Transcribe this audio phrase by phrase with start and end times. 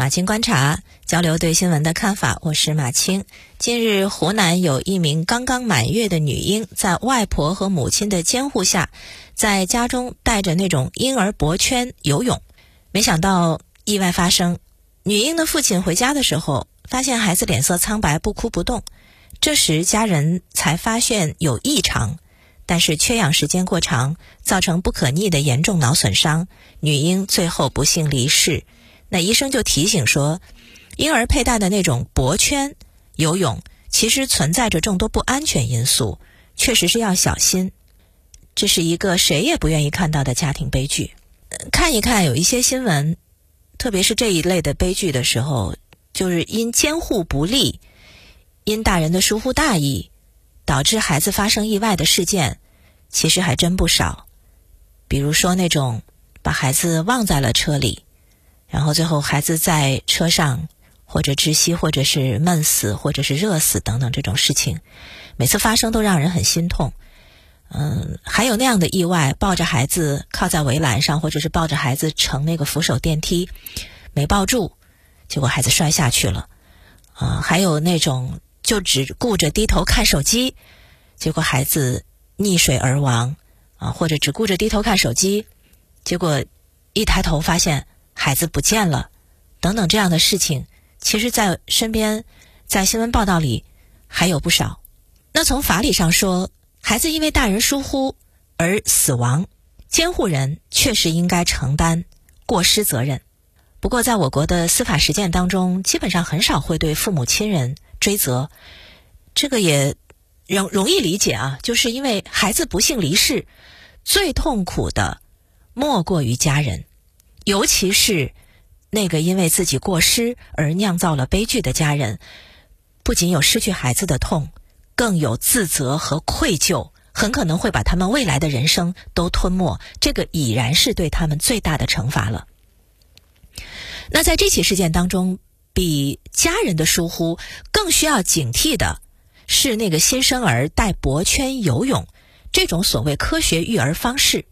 [0.00, 3.24] 马青观察交流对新闻的看法，我是马青。
[3.58, 8.90] 近日，湖南有一名刚刚满月的女婴，在外婆和母亲的监护下，
[9.34, 12.40] 在家中带着那种婴儿脖圈游泳。
[12.92, 14.60] 没想到意外发生，
[15.02, 18.84] 女婴的父亲回家的时候，发现孩子脸色苍白，不哭不动。
[19.40, 22.18] 这时家人才发现有异常，
[22.66, 26.46] 但是缺氧时间过长，造成不可逆的严重脑损伤，
[26.78, 28.62] 女婴最后不幸离世。
[29.08, 30.40] 那医生就提醒说，
[30.96, 32.76] 婴儿佩戴的那种脖圈
[33.16, 36.18] 游泳，其实存在着众多不安全因素，
[36.56, 37.72] 确实是要小心。
[38.54, 41.12] 这是一个谁也不愿意看到的家庭悲剧。
[41.72, 43.16] 看一看有一些新闻，
[43.78, 45.76] 特别是这一类的悲剧的时候，
[46.12, 47.80] 就是因监护不力，
[48.64, 50.10] 因大人的疏忽大意，
[50.66, 52.58] 导致孩子发生意外的事件，
[53.08, 54.26] 其实还真不少。
[55.06, 56.02] 比如说那种
[56.42, 58.02] 把孩子忘在了车里。
[58.68, 60.68] 然后最后孩子在车上
[61.04, 64.80] 或者窒息，或者是闷死，或者是热死等等这种事情，
[65.36, 66.92] 每次发生都让人很心痛。
[67.70, 73.48] 嗯，还有那样的意外，抱着孩子靠在围栏上，或者是抱着孩子乘那个扶手电梯，
[74.12, 74.72] 没抱住，
[75.28, 76.48] 结果孩子摔下去了。
[77.14, 80.54] 啊，还有那种就只顾着低头看手机，
[81.16, 82.04] 结果孩子
[82.36, 83.36] 溺水而亡。
[83.76, 85.46] 啊，或者只顾着低头看手机，
[86.04, 86.44] 结果
[86.92, 87.86] 一抬头发现。
[88.20, 89.10] 孩子不见了，
[89.60, 90.66] 等等这样的事情，
[91.00, 92.24] 其实，在身边，
[92.66, 93.64] 在新闻报道里
[94.08, 94.80] 还有不少。
[95.32, 96.50] 那从法理上说，
[96.82, 98.16] 孩子因为大人疏忽
[98.56, 99.46] 而死亡，
[99.88, 102.04] 监护人确实应该承担
[102.44, 103.22] 过失责任。
[103.78, 108.50] 不过，在我国的司法实践当中，基本上很少会对父母亲人追责。
[109.32, 109.94] 这个也
[110.48, 113.46] 容容易理解啊，就是因为孩子不幸离世，
[114.02, 115.20] 最痛苦的
[115.72, 116.84] 莫过于家人。
[117.48, 118.32] 尤其是
[118.90, 122.18] 那个因为自己过失而酿造了悲剧的家人，
[123.02, 124.50] 不仅有失去孩子的痛，
[124.94, 129.80] 更有自责和愧疚，很可能会把他们未来的人生都吞没。
[129.98, 132.46] 这个已然是对他们最大的惩罚了。
[134.10, 135.38] 那在这起事件当中，
[135.72, 137.38] 比家人的疏忽
[137.72, 139.00] 更需要警惕的
[139.46, 142.06] 是那个新生儿戴脖圈游泳
[142.52, 144.44] 这种所谓科学育儿方式。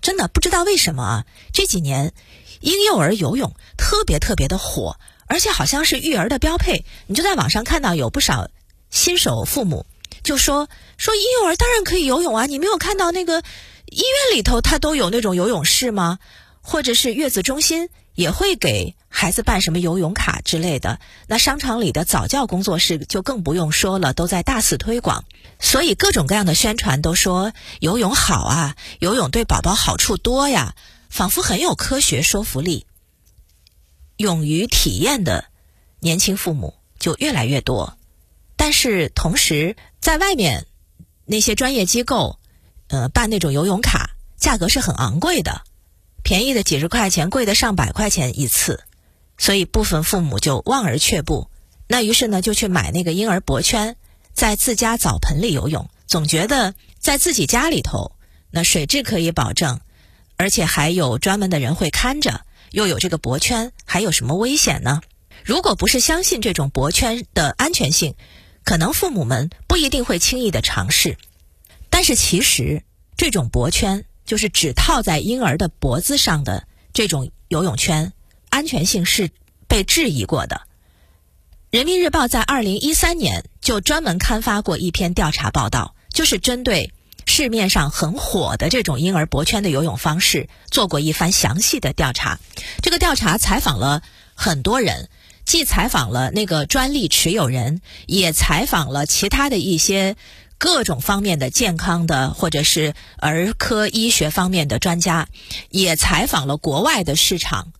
[0.00, 2.12] 真的不知道为什么啊，这几年。
[2.60, 6.84] 婴幼儿游泳特别特别的火，而且好像是育儿的标配。
[7.06, 8.50] 你就在网上看到有不少
[8.90, 9.86] 新手父母
[10.22, 10.68] 就说
[10.98, 12.44] 说婴幼儿当然可以游泳啊！
[12.44, 13.42] 你没有看到那个
[13.86, 16.18] 医院里头他都有那种游泳室吗？
[16.60, 17.88] 或者是月子中心
[18.20, 21.00] 也会给孩子办什么游泳卡之类的。
[21.26, 25.24] 那商场里的早教工作室就更不用说了，都在大肆推广。
[25.58, 30.74] 所以各种各样的宣传都说游泳好啊，游泳对宝宝好处多呀。
[31.08, 32.86] 仿佛很有科学说服力，
[34.16, 35.46] 勇于体验的
[35.98, 37.96] 年轻父母就越来越多。
[38.54, 40.66] 但是同时，在外面
[41.24, 42.38] 那些专业机构，
[42.86, 45.62] 呃，办那种游泳卡，价格是很昂贵的，
[46.22, 48.84] 便宜的几十块钱，贵的上百块钱一次。
[49.38, 51.50] 所以部分父母就望而却步。
[51.88, 53.96] 那于是呢，就去买那个婴儿脖圈，
[54.32, 58.12] 在自家澡盆里游泳，总觉得在自己家里头，
[58.50, 59.80] 那水质可以保证。
[60.36, 65.00] 而且还有专门的人会看着，又有这个脖圈，还有什么危险呢？
[65.44, 68.14] 如果不是相信这种脖圈的安全性，
[68.62, 71.16] 可能父母们不一定会轻易的尝试。
[71.88, 72.82] 但是其实
[73.16, 78.12] 这种脖圈就是只套在婴儿的脖子上的这种游泳圈，
[78.48, 79.28] 安全性是
[79.66, 80.60] 被质疑过的。
[81.72, 86.92] 人民日报在二零一三年就专门刊发过一篇调查报道，就是针对。
[87.26, 92.38] 市面上很火的这种婴儿脖圈的游泳方式，做过一番详细的调查。
[92.82, 94.02] 这个调查采访了
[94.36, 95.08] 很多人，
[95.44, 100.14] 既采访了那个专利持有人，也采访了其他的一些
[100.60, 105.26] 各种方面的健康的或者是儿科医学方面的专家，
[105.70, 107.72] 也采访了国外的市场，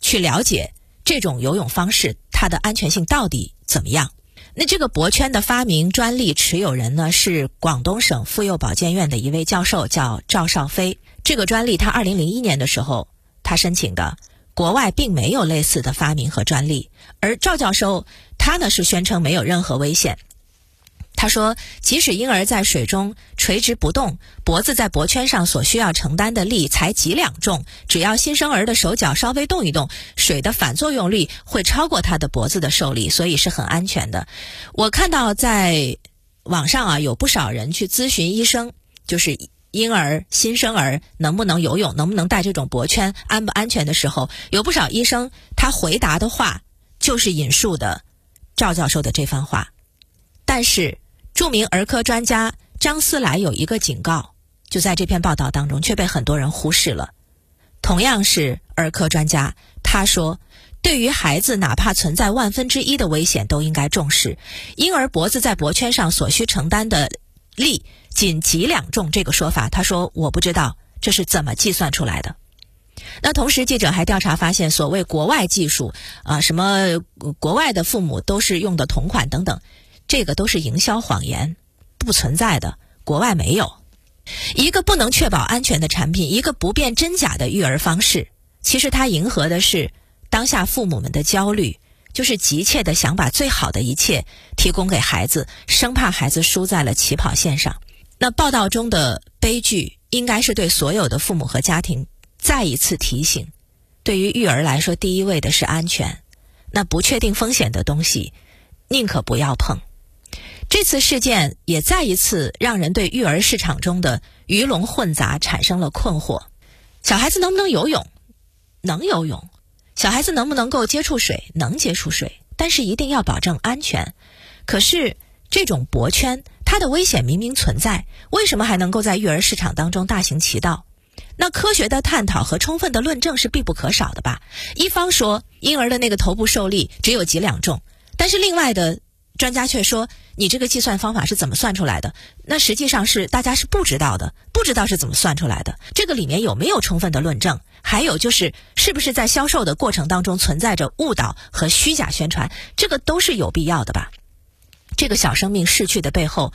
[0.00, 4.10] 去了解这种游泳方式它的安全性到底怎么样。
[4.54, 10.98] 那这个脖圈的发明专利持有人呢，是广东省妇幼保健院的一位教授，叫赵少飞。
[11.22, 13.06] 这个专利他二零零一年的时候
[13.44, 14.16] 他申请的，
[14.52, 16.90] 国外并没有类似的发明和专利。
[17.20, 18.04] 而赵教授
[18.36, 20.18] 他呢是宣称没有任何危险。
[21.16, 34.28] 他说，即使婴儿在水中垂直不动，脖子在脖圈上所需要承担的力才几两重，只要新生儿的手脚稍微动一动，水的反作用力会超过他的脖子的受力，所以是很安全的。
[34.74, 35.96] 我看到在
[36.42, 38.72] 网上啊，有不少人去咨询医生，
[39.06, 39.36] 就是
[39.70, 46.60] 婴儿、新生儿能不能游泳，能不能戴这种脖圈，安不安全的时候，有不少医生他回答的话
[47.00, 48.02] 就是引述的
[48.54, 49.70] 赵教授的这番话。
[50.44, 50.98] 但是，
[51.36, 54.34] 著名儿科专家张思来有一个警告，
[54.70, 57.10] 就在这篇报道当中却被很多人忽视了。
[57.82, 59.54] 同样是儿科专家，
[59.84, 60.40] 他说。
[60.82, 64.38] 对于孩子，哪怕存在万分之一的危险，都应该重视。
[64.76, 67.10] 婴儿脖子在脖圈上所需承担的
[67.56, 72.36] 力仅几两重，这个说法，他说我不知道这是怎么计算出来的。
[73.20, 75.92] 那同时，记者还调查发现，所谓国外技术
[76.22, 77.00] 啊，什么
[77.40, 79.60] 国外的父母都是用的同款等等，
[80.08, 81.56] 这个都是营销谎言，
[81.98, 83.72] 不存在的，国外没有。
[84.54, 88.28] 一个不能确保安全的产品，一个不辨真假的育儿方式，
[88.60, 89.90] 其实它迎合的是。
[90.28, 91.78] 当下父母们的焦虑，
[92.12, 94.26] 就是急切的想把最好的一切
[94.56, 97.80] 提供给孩子，生怕孩子输在了起跑线上。
[98.18, 102.06] 那报道中的悲剧，应该是对所有的父母和家庭
[102.38, 103.52] 再一次提醒：
[104.02, 106.18] 对于育儿来说，第一位的是安全。
[106.72, 108.32] 那不确定风险的东西，
[108.88, 109.78] 宁可不要碰。
[110.78, 116.42] 这次事件也再一次让人对育儿市场中的鱼龙混杂产生了困惑：
[117.02, 118.06] 小孩子能不能游泳？
[118.82, 119.48] 能游泳。
[119.94, 121.50] 小孩子能不能够接触水？
[121.54, 124.12] 能接触水，但是一定要保证安全。
[124.66, 125.16] 可是
[125.48, 130.84] 这种脖圈，它的危险明明存在，为什么还能够在育儿市场当中大行其道？
[131.38, 134.42] 那科学的探讨和充分的论证是必不可少的吧？
[134.74, 137.80] 一方说婴儿的那个头部受力只有几两重，
[138.18, 138.98] 但是另外的。
[139.36, 142.14] 专家却说：“你这个计算方法是怎么算出来的？
[142.44, 145.78] 那实际上是大家是不知道的，不知道是怎么算出来的。
[145.94, 147.60] 这个里面有没有充分的论证？
[147.82, 152.50] 还有就是，是不是在销售的过程当中存在着误导和虚假宣传？
[152.76, 154.10] 这个都是有必要的吧？
[154.96, 156.52] 这个小生命逝去的背后，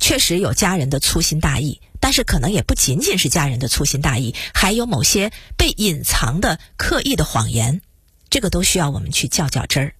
[0.00, 7.80] 确实有家人的粗心大意，但是可能也不仅仅是家人的粗心大意，还有某些被隐藏的刻意的谎言，
[8.28, 9.94] 这个都需要我们去较较真儿。”